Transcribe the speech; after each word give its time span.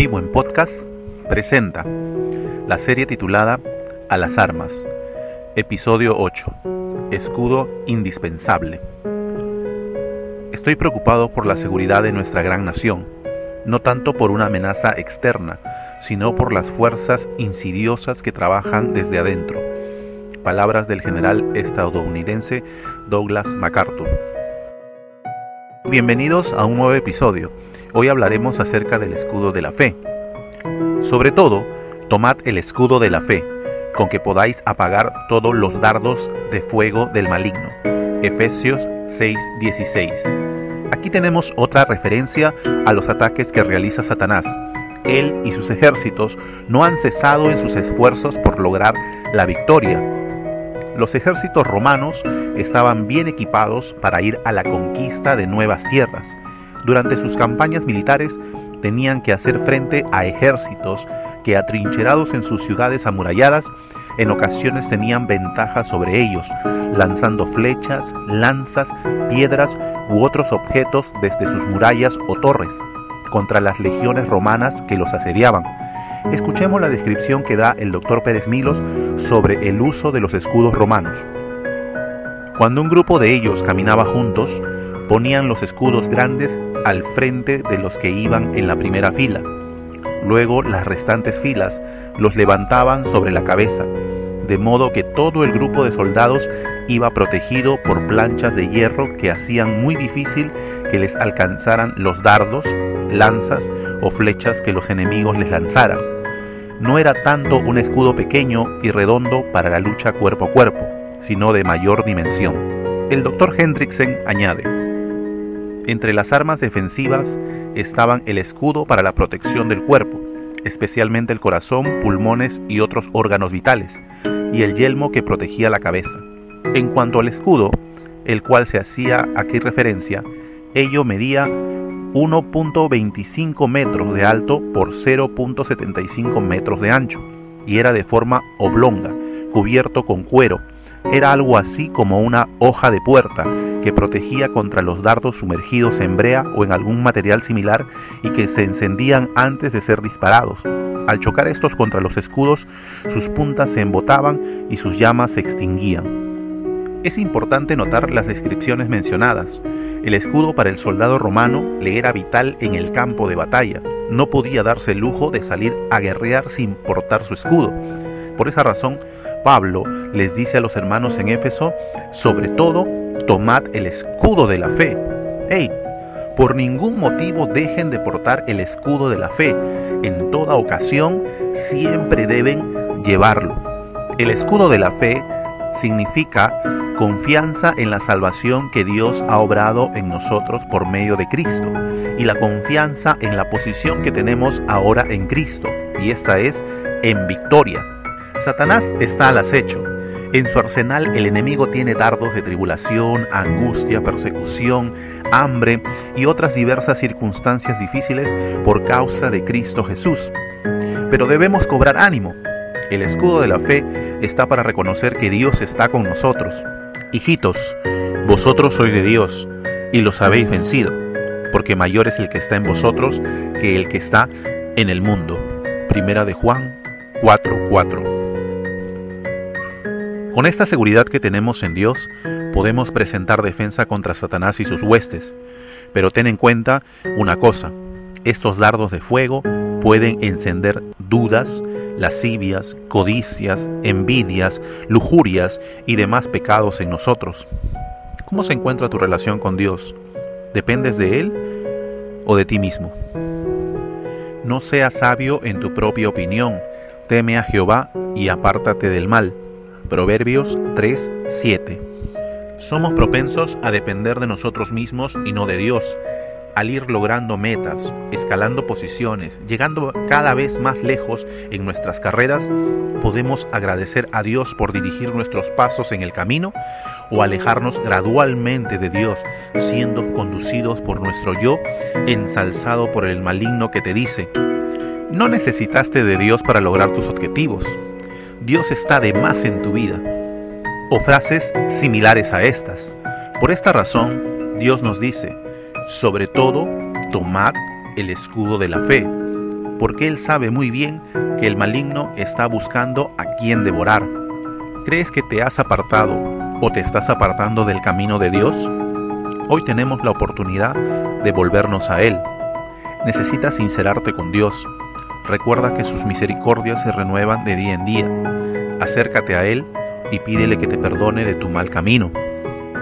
Vivo 0.00 0.18
en 0.18 0.32
Podcast 0.32 0.72
presenta 1.28 1.84
la 2.66 2.78
serie 2.78 3.04
titulada 3.04 3.60
A 4.08 4.16
las 4.16 4.38
Armas, 4.38 4.72
episodio 5.56 6.16
8, 6.16 7.10
Escudo 7.10 7.68
Indispensable. 7.84 8.80
Estoy 10.52 10.76
preocupado 10.76 11.34
por 11.34 11.44
la 11.44 11.54
seguridad 11.54 12.02
de 12.02 12.12
nuestra 12.12 12.40
gran 12.40 12.64
nación, 12.64 13.06
no 13.66 13.82
tanto 13.82 14.14
por 14.14 14.30
una 14.30 14.46
amenaza 14.46 14.94
externa, 14.96 15.60
sino 16.00 16.34
por 16.34 16.54
las 16.54 16.70
fuerzas 16.70 17.28
insidiosas 17.36 18.22
que 18.22 18.32
trabajan 18.32 18.94
desde 18.94 19.18
adentro. 19.18 19.60
Palabras 20.42 20.88
del 20.88 21.02
general 21.02 21.54
estadounidense 21.54 22.64
Douglas 23.10 23.48
MacArthur. 23.52 24.08
Bienvenidos 25.90 26.54
a 26.54 26.64
un 26.64 26.78
nuevo 26.78 26.94
episodio. 26.94 27.52
Hoy 27.92 28.06
hablaremos 28.06 28.60
acerca 28.60 29.00
del 29.00 29.12
escudo 29.12 29.50
de 29.50 29.62
la 29.62 29.72
fe. 29.72 29.96
Sobre 31.02 31.32
todo, 31.32 31.66
tomad 32.08 32.36
el 32.44 32.56
escudo 32.56 33.00
de 33.00 33.10
la 33.10 33.20
fe, 33.20 33.44
con 33.96 34.08
que 34.08 34.20
podáis 34.20 34.62
apagar 34.64 35.12
todos 35.28 35.56
los 35.56 35.80
dardos 35.80 36.30
de 36.52 36.60
fuego 36.60 37.06
del 37.06 37.28
maligno. 37.28 37.68
Efesios 38.22 38.86
6:16. 39.08 40.12
Aquí 40.92 41.10
tenemos 41.10 41.52
otra 41.56 41.84
referencia 41.84 42.54
a 42.86 42.92
los 42.92 43.08
ataques 43.08 43.50
que 43.50 43.64
realiza 43.64 44.04
Satanás. 44.04 44.46
Él 45.02 45.40
y 45.44 45.50
sus 45.50 45.68
ejércitos 45.70 46.38
no 46.68 46.84
han 46.84 46.96
cesado 46.98 47.50
en 47.50 47.58
sus 47.58 47.74
esfuerzos 47.74 48.38
por 48.38 48.60
lograr 48.60 48.94
la 49.32 49.46
victoria. 49.46 50.00
Los 50.96 51.16
ejércitos 51.16 51.66
romanos 51.66 52.22
estaban 52.56 53.08
bien 53.08 53.26
equipados 53.26 53.96
para 54.00 54.22
ir 54.22 54.38
a 54.44 54.52
la 54.52 54.62
conquista 54.62 55.34
de 55.34 55.48
nuevas 55.48 55.82
tierras. 55.90 56.26
Durante 56.84 57.16
sus 57.16 57.36
campañas 57.36 57.84
militares 57.84 58.36
tenían 58.80 59.22
que 59.22 59.32
hacer 59.32 59.60
frente 59.60 60.04
a 60.12 60.24
ejércitos 60.24 61.06
que 61.44 61.56
atrincherados 61.56 62.34
en 62.34 62.42
sus 62.42 62.64
ciudades 62.64 63.06
amuralladas 63.06 63.64
en 64.18 64.30
ocasiones 64.30 64.88
tenían 64.88 65.26
ventaja 65.26 65.84
sobre 65.84 66.20
ellos, 66.20 66.46
lanzando 66.96 67.46
flechas, 67.46 68.12
lanzas, 68.26 68.88
piedras 69.28 69.76
u 70.10 70.24
otros 70.24 70.52
objetos 70.52 71.06
desde 71.22 71.46
sus 71.46 71.66
murallas 71.68 72.18
o 72.28 72.36
torres 72.36 72.72
contra 73.30 73.60
las 73.60 73.78
legiones 73.78 74.28
romanas 74.28 74.82
que 74.82 74.96
los 74.96 75.12
asediaban. 75.14 75.64
Escuchemos 76.32 76.80
la 76.80 76.88
descripción 76.88 77.42
que 77.42 77.56
da 77.56 77.74
el 77.78 77.92
doctor 77.92 78.22
Pérez 78.22 78.46
Milos 78.46 78.82
sobre 79.16 79.68
el 79.68 79.80
uso 79.80 80.12
de 80.12 80.20
los 80.20 80.34
escudos 80.34 80.74
romanos. 80.74 81.16
Cuando 82.58 82.82
un 82.82 82.90
grupo 82.90 83.18
de 83.18 83.32
ellos 83.34 83.62
caminaba 83.62 84.04
juntos, 84.04 84.50
ponían 85.10 85.48
los 85.48 85.64
escudos 85.64 86.08
grandes 86.08 86.56
al 86.84 87.02
frente 87.02 87.64
de 87.68 87.78
los 87.78 87.98
que 87.98 88.10
iban 88.10 88.56
en 88.56 88.68
la 88.68 88.76
primera 88.76 89.10
fila. 89.10 89.42
Luego 90.24 90.62
las 90.62 90.86
restantes 90.86 91.36
filas 91.40 91.80
los 92.16 92.36
levantaban 92.36 93.04
sobre 93.04 93.32
la 93.32 93.42
cabeza, 93.42 93.84
de 94.46 94.56
modo 94.56 94.92
que 94.92 95.02
todo 95.02 95.42
el 95.42 95.50
grupo 95.50 95.82
de 95.82 95.90
soldados 95.90 96.48
iba 96.86 97.10
protegido 97.10 97.82
por 97.82 98.06
planchas 98.06 98.54
de 98.54 98.68
hierro 98.68 99.16
que 99.16 99.32
hacían 99.32 99.82
muy 99.82 99.96
difícil 99.96 100.52
que 100.92 101.00
les 101.00 101.16
alcanzaran 101.16 101.92
los 101.96 102.22
dardos, 102.22 102.64
lanzas 103.10 103.68
o 104.02 104.10
flechas 104.10 104.60
que 104.60 104.72
los 104.72 104.90
enemigos 104.90 105.36
les 105.36 105.50
lanzaran. 105.50 105.98
No 106.78 107.00
era 107.00 107.14
tanto 107.24 107.58
un 107.58 107.78
escudo 107.78 108.14
pequeño 108.14 108.64
y 108.84 108.92
redondo 108.92 109.44
para 109.50 109.70
la 109.70 109.80
lucha 109.80 110.12
cuerpo 110.12 110.44
a 110.44 110.52
cuerpo, 110.52 110.86
sino 111.20 111.52
de 111.52 111.64
mayor 111.64 112.04
dimensión. 112.04 112.54
El 113.10 113.24
doctor 113.24 113.56
Hendricksen 113.58 114.20
añade, 114.24 114.79
entre 115.90 116.12
las 116.12 116.32
armas 116.32 116.60
defensivas 116.60 117.38
estaban 117.74 118.22
el 118.26 118.38
escudo 118.38 118.86
para 118.86 119.02
la 119.02 119.12
protección 119.12 119.68
del 119.68 119.82
cuerpo, 119.82 120.20
especialmente 120.64 121.32
el 121.32 121.40
corazón, 121.40 121.86
pulmones 122.02 122.60
y 122.68 122.80
otros 122.80 123.08
órganos 123.12 123.52
vitales, 123.52 123.98
y 124.52 124.62
el 124.62 124.76
yelmo 124.76 125.10
que 125.10 125.22
protegía 125.22 125.70
la 125.70 125.78
cabeza. 125.78 126.10
En 126.74 126.88
cuanto 126.88 127.20
al 127.20 127.28
escudo, 127.28 127.70
el 128.24 128.42
cual 128.42 128.66
se 128.66 128.78
hacía 128.78 129.28
aquí 129.34 129.58
referencia, 129.58 130.22
ello 130.74 131.04
medía 131.04 131.46
1.25 131.46 133.68
metros 133.68 134.14
de 134.14 134.24
alto 134.24 134.62
por 134.72 134.92
0.75 134.92 136.40
metros 136.40 136.80
de 136.80 136.90
ancho, 136.90 137.20
y 137.66 137.78
era 137.78 137.92
de 137.92 138.04
forma 138.04 138.42
oblonga, 138.58 139.10
cubierto 139.52 140.04
con 140.04 140.22
cuero, 140.22 140.60
era 141.12 141.32
algo 141.32 141.56
así 141.56 141.88
como 141.88 142.20
una 142.20 142.46
hoja 142.58 142.90
de 142.90 143.00
puerta 143.04 143.44
que 143.82 143.92
protegía 143.92 144.48
contra 144.48 144.82
los 144.82 145.02
dardos 145.02 145.38
sumergidos 145.38 146.00
en 146.00 146.16
brea 146.16 146.44
o 146.54 146.64
en 146.64 146.72
algún 146.72 147.02
material 147.02 147.42
similar 147.42 147.86
y 148.22 148.30
que 148.30 148.48
se 148.48 148.64
encendían 148.64 149.30
antes 149.36 149.72
de 149.72 149.80
ser 149.80 150.02
disparados. 150.02 150.60
Al 151.06 151.18
chocar 151.18 151.48
estos 151.48 151.74
contra 151.74 152.00
los 152.00 152.16
escudos, 152.16 152.68
sus 153.08 153.28
puntas 153.28 153.70
se 153.70 153.80
embotaban 153.80 154.66
y 154.70 154.76
sus 154.76 154.98
llamas 154.98 155.32
se 155.32 155.40
extinguían. 155.40 157.00
Es 157.02 157.18
importante 157.18 157.76
notar 157.76 158.10
las 158.10 158.26
descripciones 158.26 158.88
mencionadas. 158.88 159.60
El 160.04 160.14
escudo 160.14 160.54
para 160.54 160.70
el 160.70 160.78
soldado 160.78 161.18
romano 161.18 161.78
le 161.80 161.98
era 161.98 162.12
vital 162.12 162.56
en 162.60 162.74
el 162.74 162.92
campo 162.92 163.28
de 163.28 163.36
batalla. 163.36 163.82
No 164.10 164.28
podía 164.28 164.62
darse 164.62 164.92
el 164.92 164.98
lujo 164.98 165.30
de 165.30 165.42
salir 165.42 165.74
a 165.90 165.98
guerrear 166.00 166.48
sin 166.50 166.74
portar 166.74 167.24
su 167.24 167.34
escudo. 167.34 167.72
Por 168.36 168.48
esa 168.48 168.62
razón, 168.62 168.98
Pablo 169.44 169.84
les 170.12 170.34
dice 170.34 170.58
a 170.58 170.60
los 170.60 170.76
hermanos 170.76 171.18
en 171.18 171.28
Éfeso, 171.28 171.72
sobre 172.12 172.48
todo, 172.48 172.86
tomad 173.26 173.64
el 173.74 173.86
escudo 173.86 174.46
de 174.46 174.58
la 174.58 174.68
fe. 174.70 174.96
¡Ey! 175.48 175.70
Por 176.36 176.54
ningún 176.54 176.98
motivo 176.98 177.46
dejen 177.46 177.90
de 177.90 177.98
portar 177.98 178.44
el 178.46 178.60
escudo 178.60 179.10
de 179.10 179.18
la 179.18 179.28
fe. 179.28 179.54
En 180.02 180.30
toda 180.30 180.54
ocasión 180.54 181.24
siempre 181.52 182.26
deben 182.26 183.02
llevarlo. 183.04 183.56
El 184.18 184.30
escudo 184.30 184.68
de 184.68 184.78
la 184.78 184.90
fe 184.92 185.22
significa 185.80 186.62
confianza 186.96 187.72
en 187.78 187.90
la 187.90 188.00
salvación 188.00 188.70
que 188.70 188.84
Dios 188.84 189.24
ha 189.28 189.38
obrado 189.38 189.90
en 189.94 190.08
nosotros 190.08 190.62
por 190.70 190.86
medio 190.86 191.16
de 191.16 191.26
Cristo 191.28 191.72
y 192.18 192.24
la 192.24 192.38
confianza 192.38 193.16
en 193.20 193.36
la 193.36 193.48
posición 193.48 194.02
que 194.02 194.12
tenemos 194.12 194.60
ahora 194.68 195.06
en 195.08 195.26
Cristo, 195.26 195.68
y 196.02 196.10
esta 196.10 196.38
es 196.38 196.62
en 197.02 197.26
victoria. 197.26 197.82
Satanás 198.40 198.92
está 199.00 199.30
al 199.30 199.38
acecho. 199.38 199.82
En 200.32 200.48
su 200.48 200.60
arsenal 200.60 201.16
el 201.16 201.26
enemigo 201.26 201.66
tiene 201.66 201.94
dardos 201.94 202.32
de 202.34 202.42
tribulación, 202.42 203.26
angustia, 203.32 204.00
persecución, 204.00 204.94
hambre 205.32 205.82
y 206.16 206.26
otras 206.26 206.54
diversas 206.54 207.00
circunstancias 207.00 207.80
difíciles 207.80 208.32
por 208.64 208.84
causa 208.84 209.30
de 209.30 209.42
Cristo 209.42 209.82
Jesús. 209.82 210.30
Pero 211.10 211.26
debemos 211.26 211.66
cobrar 211.66 211.98
ánimo. 211.98 212.36
El 212.92 213.02
escudo 213.02 213.40
de 213.40 213.48
la 213.48 213.58
fe 213.58 213.84
está 214.20 214.46
para 214.46 214.62
reconocer 214.62 215.16
que 215.16 215.30
Dios 215.30 215.62
está 215.62 215.88
con 215.88 216.04
nosotros. 216.04 216.54
Hijitos, 217.12 217.56
vosotros 218.28 218.74
sois 218.74 218.92
de 218.92 219.02
Dios 219.02 219.48
y 219.92 220.00
los 220.00 220.22
habéis 220.22 220.48
vencido, 220.48 220.92
porque 221.50 221.74
mayor 221.74 222.06
es 222.06 222.20
el 222.20 222.28
que 222.28 222.38
está 222.38 222.54
en 222.54 222.62
vosotros 222.62 223.20
que 223.60 223.74
el 223.74 223.88
que 223.88 223.96
está 223.96 224.28
en 224.76 224.90
el 224.90 225.00
mundo. 225.00 225.36
Primera 225.88 226.24
de 226.24 226.34
Juan 226.34 226.80
4:4 227.20 228.19
con 230.34 230.46
esta 230.46 230.66
seguridad 230.66 231.06
que 231.06 231.20
tenemos 231.20 231.62
en 231.62 231.74
Dios, 231.74 232.08
podemos 232.52 232.90
presentar 232.90 233.42
defensa 233.42 233.86
contra 233.86 234.14
Satanás 234.14 234.60
y 234.60 234.64
sus 234.64 234.82
huestes. 234.82 235.34
Pero 235.92 236.10
ten 236.10 236.26
en 236.26 236.36
cuenta 236.36 236.82
una 237.16 237.36
cosa, 237.36 237.70
estos 238.24 238.58
dardos 238.58 238.90
de 238.90 239.00
fuego 239.00 239.42
pueden 239.80 240.22
encender 240.22 240.82
dudas, 240.98 241.62
lascivias, 241.98 242.76
codicias, 242.88 243.68
envidias, 243.82 244.60
lujurias 244.88 245.60
y 245.86 245.96
demás 245.96 246.28
pecados 246.28 246.80
en 246.80 246.90
nosotros. 246.90 247.46
¿Cómo 248.26 248.44
se 248.44 248.52
encuentra 248.52 248.88
tu 248.88 248.98
relación 248.98 249.38
con 249.38 249.56
Dios? 249.56 249.94
¿Dependes 250.54 250.96
de 250.96 251.20
Él 251.20 251.32
o 252.26 252.36
de 252.36 252.44
ti 252.44 252.58
mismo? 252.58 252.92
No 254.44 254.60
seas 254.60 254.94
sabio 254.94 255.40
en 255.42 255.60
tu 255.60 255.74
propia 255.74 256.08
opinión, 256.08 256.58
teme 257.08 257.36
a 257.36 257.42
Jehová 257.42 257.90
y 258.14 258.28
apártate 258.28 258.88
del 258.88 259.08
mal. 259.08 259.34
Proverbios 259.90 260.56
3, 260.76 261.10
7. 261.42 261.80
Somos 262.60 262.92
propensos 262.92 263.58
a 263.60 263.72
depender 263.72 264.20
de 264.20 264.28
nosotros 264.28 264.70
mismos 264.70 265.18
y 265.24 265.32
no 265.32 265.46
de 265.46 265.56
Dios, 265.56 265.82
al 266.54 266.70
ir 266.70 266.88
logrando 266.88 267.36
metas, 267.36 267.92
escalando 268.12 268.68
posiciones, 268.68 269.36
llegando 269.48 269.92
cada 270.08 270.32
vez 270.34 270.60
más 270.60 270.80
lejos 270.84 271.26
en 271.50 271.64
nuestras 271.64 271.98
carreras, 271.98 272.48
podemos 273.02 273.48
agradecer 273.50 274.08
a 274.12 274.22
Dios 274.22 274.54
por 274.54 274.72
dirigir 274.72 275.12
nuestros 275.12 275.50
pasos 275.50 275.90
en 275.90 276.02
el 276.02 276.12
camino 276.12 276.52
o 277.10 277.24
alejarnos 277.24 277.80
gradualmente 277.80 278.78
de 278.78 278.90
Dios, 278.90 279.18
siendo 279.58 280.14
conducidos 280.14 280.80
por 280.80 281.00
nuestro 281.00 281.34
yo, 281.42 281.58
ensalzado 282.06 282.92
por 282.92 283.06
el 283.06 283.22
maligno 283.22 283.72
que 283.72 283.82
te 283.82 283.92
dice, 283.92 284.28
no 285.10 285.28
necesitaste 285.28 286.04
de 286.04 286.16
Dios 286.16 286.44
para 286.44 286.60
lograr 286.60 286.92
tus 286.92 287.08
objetivos. 287.08 287.66
Dios 288.42 288.70
está 288.70 289.00
de 289.00 289.12
más 289.12 289.44
en 289.44 289.60
tu 289.60 289.72
vida, 289.72 290.00
o 290.90 290.98
frases 291.00 291.52
similares 291.78 292.32
a 292.32 292.42
estas. 292.42 292.96
Por 293.38 293.50
esta 293.50 293.70
razón, 293.70 294.56
Dios 294.58 294.82
nos 294.82 294.98
dice, 294.98 295.36
sobre 295.88 296.26
todo, 296.26 296.66
tomad 297.12 297.52
el 297.98 298.08
escudo 298.08 298.56
de 298.56 298.68
la 298.68 298.80
fe. 298.84 299.06
porque 299.78 300.06
Él 300.06 300.18
sabe 300.18 300.50
muy 300.50 300.70
bien 300.70 301.00
que 301.38 301.46
el 301.46 301.56
maligno 301.56 302.12
está 302.16 302.46
buscando 302.46 303.12
a 303.16 303.24
quien 303.36 303.64
devorar. 303.64 304.06
¿Crees 304.84 305.10
que 305.10 305.22
te 305.22 305.42
has 305.42 305.58
apartado 305.58 306.14
o 306.60 306.70
te 306.70 306.80
estás 306.80 307.08
apartando 307.08 307.64
del 307.64 307.80
camino 307.80 308.18
de 308.18 308.30
Dios? 308.30 308.54
Hoy 309.48 309.64
tenemos 309.64 310.04
la 310.04 310.10
oportunidad 310.10 310.74
de 310.74 311.32
volvernos 311.32 311.88
a 311.88 312.02
Él. 312.02 312.18
Necesitas 313.06 313.54
sincerarte 313.54 314.12
con 314.12 314.32
Dios. 314.32 314.54
Recuerda 315.26 315.72
que 315.72 315.84
sus 315.84 316.04
misericordias 316.04 316.82
se 316.82 316.92
renuevan 316.92 317.44
de 317.44 317.56
día 317.56 317.72
en 317.72 317.84
día. 317.86 318.29
Acércate 318.80 319.36
a 319.36 319.44
Él 319.44 319.64
y 320.10 320.18
pídele 320.20 320.56
que 320.56 320.66
te 320.66 320.78
perdone 320.78 321.24
de 321.24 321.34
tu 321.34 321.48
mal 321.48 321.70
camino. 321.70 322.10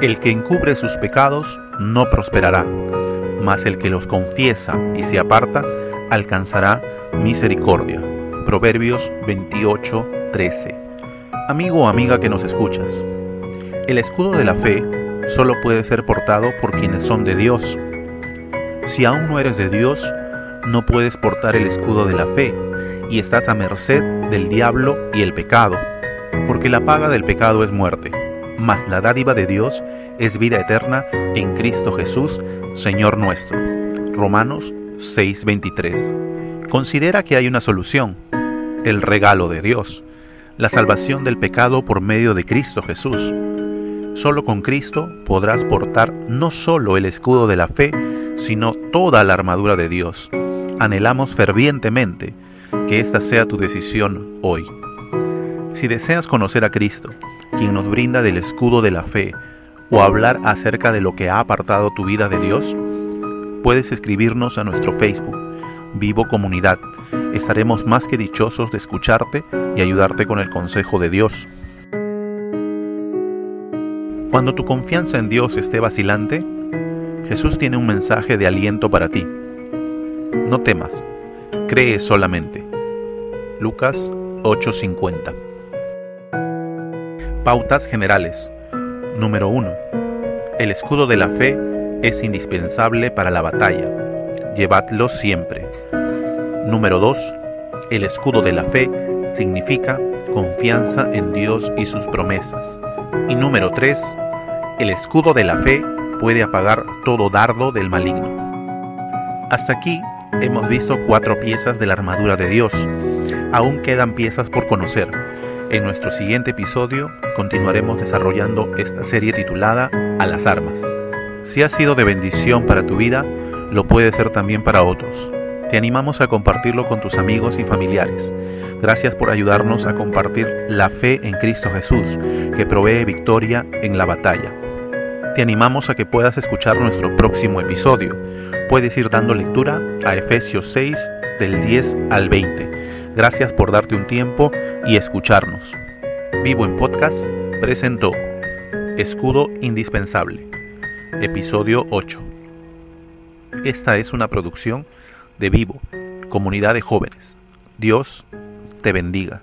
El 0.01 0.21
que 0.21 0.31
encubre 0.31 0.77
sus 0.77 0.97
pecados 0.99 1.59
no 1.81 2.09
prosperará, 2.09 2.65
mas 3.43 3.67
el 3.67 3.79
que 3.79 3.91
los 3.91 4.07
confiesa 4.07 4.75
y 4.97 5.03
se 5.03 5.19
aparta 5.19 5.65
alcanzará 6.11 6.81
misericordia. 7.13 8.01
Proverbios 8.47 9.11
28:13. 9.27 10.75
Amigo 11.49 11.81
o 11.81 11.89
amiga 11.89 12.21
que 12.21 12.29
nos 12.29 12.45
escuchas, 12.45 12.89
el 13.89 13.99
escudo 13.99 14.33
de 14.33 14.45
la 14.45 14.55
fe 14.55 14.83
solo 15.35 15.55
puede 15.63 15.83
ser 15.83 16.07
portado 16.07 16.53
por 16.61 16.79
quienes 16.79 17.05
son 17.05 17.25
de 17.25 17.35
Dios. 17.35 17.77
Si 18.87 19.05
aún 19.05 19.29
no 19.29 19.41
eres 19.41 19.57
de 19.57 19.69
Dios, 19.69 20.01
no 20.67 20.87
puedes 20.87 21.17
portar 21.17 21.57
el 21.57 21.67
escudo 21.67 22.07
de 22.07 22.15
la 22.15 22.27
fe 22.29 22.55
y 23.11 23.19
estás 23.19 23.49
a 23.49 23.55
merced 23.55 24.18
del 24.31 24.49
diablo 24.49 24.97
y 25.15 25.23
el 25.23 25.33
pecado, 25.33 25.77
porque 26.47 26.69
la 26.69 26.85
paga 26.85 27.09
del 27.09 27.25
pecado 27.25 27.65
es 27.65 27.71
muerte, 27.71 28.11
mas 28.59 28.87
la 28.89 29.01
dádiva 29.01 29.35
de 29.35 29.47
Dios 29.47 29.83
es 30.19 30.39
vida 30.39 30.61
eterna 30.61 31.05
en 31.35 31.55
Cristo 31.57 31.93
Jesús, 31.93 32.41
Señor 32.75 33.17
nuestro. 33.17 33.59
Romanos 34.13 34.73
6:23. 34.99 36.69
Considera 36.69 37.23
que 37.23 37.37
hay 37.37 37.47
una 37.47 37.61
solución, 37.61 38.17
el 38.85 39.01
regalo 39.01 39.49
de 39.49 39.63
Dios, 39.63 40.05
la 40.59 40.69
salvación 40.69 41.25
del 41.25 41.39
pecado 41.39 41.85
por 41.85 42.01
medio 42.03 42.35
de 42.35 42.45
Cristo 42.45 42.83
Jesús. 42.83 43.33
Solo 44.15 44.45
con 44.45 44.61
Cristo 44.61 45.09
podrás 45.25 45.65
portar 45.65 46.13
no 46.13 46.51
solo 46.51 46.97
el 46.97 47.07
escudo 47.07 47.47
de 47.47 47.57
la 47.57 47.69
fe, 47.69 47.93
sino 48.37 48.75
toda 48.93 49.25
la 49.25 49.35
armadura 49.35 49.77
de 49.77 49.89
Dios. 49.89 50.29
Anhelamos 50.81 51.35
fervientemente 51.35 52.35
que 52.89 53.01
esta 53.01 53.21
sea 53.21 53.45
tu 53.45 53.59
decisión 53.59 54.39
hoy. 54.41 54.65
Si 55.75 55.89
deseas 55.89 56.27
conocer 56.27 56.65
a 56.65 56.71
Cristo, 56.71 57.11
quien 57.59 57.75
nos 57.75 57.87
brinda 57.87 58.23
del 58.23 58.39
escudo 58.39 58.81
de 58.81 58.91
la 58.91 59.03
fe, 59.03 59.35
o 59.91 60.03
hablar 60.03 60.41
acerca 60.45 60.91
de 60.91 61.03
lo 61.03 61.15
que 61.15 61.29
ha 61.29 61.39
apartado 61.39 61.91
tu 61.95 62.07
vida 62.07 62.31
de 62.31 62.39
Dios, 62.39 62.75
puedes 63.63 63.93
escribirnos 63.93 64.57
a 64.57 64.65
nuestro 64.65 64.93
Facebook, 64.95 65.37
Vivo 65.95 66.27
Comunidad. 66.29 66.79
Estaremos 67.35 67.87
más 67.87 68.07
que 68.07 68.17
dichosos 68.17 68.71
de 68.71 68.79
escucharte 68.79 69.45
y 69.77 69.83
ayudarte 69.83 70.27
con 70.27 70.39
el 70.39 70.49
consejo 70.49 70.99
de 70.99 71.11
Dios. 71.11 71.47
Cuando 74.31 74.55
tu 74.55 74.65
confianza 74.65 75.19
en 75.19 75.29
Dios 75.29 75.57
esté 75.57 75.79
vacilante, 75.81 76.45
Jesús 77.29 77.59
tiene 77.59 77.77
un 77.77 77.87
mensaje 77.87 78.39
de 78.39 78.47
aliento 78.47 78.91
para 78.91 79.11
ti. 79.11 79.27
No 80.49 80.61
temas, 80.63 81.05
cree 81.67 81.99
solamente. 81.99 82.68
Lucas 83.61 83.97
8:50 84.45 85.35
Pautas 87.43 87.87
generales. 87.87 88.53
Número 89.19 89.49
1. 89.49 89.73
El 90.61 90.71
escudo 90.71 91.09
de 91.09 91.17
la 91.17 91.29
fe 91.29 91.59
es 92.03 92.23
indispensable 92.23 93.11
para 93.11 93.33
la 93.33 93.43
batalla. 93.43 94.55
Llevadlo 94.55 95.09
siempre. 95.09 95.67
Número 96.67 97.01
2. 97.01 97.19
El 97.91 98.05
escudo 98.05 98.43
de 98.43 98.53
la 98.53 98.63
fe 98.65 98.89
significa 99.35 99.99
confianza 100.33 101.11
en 101.13 101.33
Dios 101.33 101.73
y 101.77 101.85
sus 101.85 102.07
promesas. 102.07 102.65
Y 103.29 103.35
número 103.35 103.73
3. 103.73 103.99
El 104.79 104.91
escudo 104.91 105.33
de 105.33 105.43
la 105.43 105.57
fe 105.59 105.83
puede 106.21 106.45
apagar 106.45 106.85
todo 107.05 107.29
dardo 107.29 107.73
del 107.73 107.89
maligno. 107.89 108.39
Hasta 109.51 109.73
aquí 109.73 110.01
hemos 110.41 110.69
visto 110.69 110.97
cuatro 111.09 111.41
piezas 111.41 111.81
de 111.81 111.87
la 111.87 111.95
armadura 111.95 112.37
de 112.37 112.49
Dios. 112.49 112.73
Aún 113.53 113.81
quedan 113.81 114.15
piezas 114.15 114.51
por 114.51 114.67
conocer. 114.67 115.09
En 115.71 115.83
nuestro 115.83 116.11
siguiente 116.11 116.51
episodio 116.51 117.11
continuaremos 117.35 117.99
desarrollando 117.99 118.77
esta 118.77 119.05
serie 119.05 119.33
titulada 119.33 119.91
A 120.19 120.27
las 120.27 120.47
armas. 120.47 120.79
Si 121.45 121.63
ha 121.63 121.71
sido 121.71 121.95
de 121.95 122.05
bendición 122.05 122.67
para 122.67 122.85
tu 122.85 122.97
vida, 122.97 123.25
lo 123.73 123.87
puede 123.87 124.13
ser 124.13 124.31
también 124.31 124.63
para 124.63 124.83
otros. 124.83 125.31
Te 125.71 125.79
animamos 125.79 126.21
a 126.21 126.27
compartirlo 126.27 126.89
con 126.89 127.01
tus 127.01 127.17
amigos 127.17 127.59
y 127.59 127.65
familiares. 127.65 128.33
Gracias 128.83 129.15
por 129.15 129.31
ayudarnos 129.31 129.87
a 129.87 129.95
compartir 129.95 130.47
la 130.69 130.91
fe 130.91 131.21
en 131.23 131.33
Cristo 131.35 131.71
Jesús, 131.71 132.19
que 132.55 132.67
provee 132.67 133.07
victoria 133.07 133.65
en 133.73 133.97
la 133.97 134.05
batalla. 134.05 134.53
Te 135.35 135.41
animamos 135.41 135.89
a 135.89 135.95
que 135.95 136.05
puedas 136.05 136.37
escuchar 136.37 136.79
nuestro 136.79 137.17
próximo 137.17 137.63
episodio. 137.63 138.15
Puedes 138.69 138.97
ir 138.99 139.09
dando 139.09 139.35
lectura 139.35 139.81
a 140.05 140.15
Efesios 140.17 140.71
6 140.73 140.99
del 141.39 141.65
10 141.65 141.97
al 142.11 142.29
20. 142.29 142.98
Gracias 143.19 143.53
por 143.53 143.73
darte 143.73 143.97
un 143.97 144.07
tiempo 144.07 144.53
y 144.87 144.97
escucharnos. 144.97 145.73
Vivo 146.45 146.65
en 146.65 146.77
Podcast 146.77 147.17
presentó 147.61 148.13
Escudo 148.97 149.49
Indispensable 149.61 150.47
episodio 151.21 151.85
8. 151.91 152.21
Esta 153.65 153.97
es 153.97 154.13
una 154.13 154.29
producción 154.29 154.87
de 155.37 155.51
Vivo, 155.51 155.81
comunidad 156.29 156.75
de 156.75 156.81
jóvenes. 156.81 157.35
Dios 157.77 158.25
te 158.85 158.93
bendiga. 158.93 159.43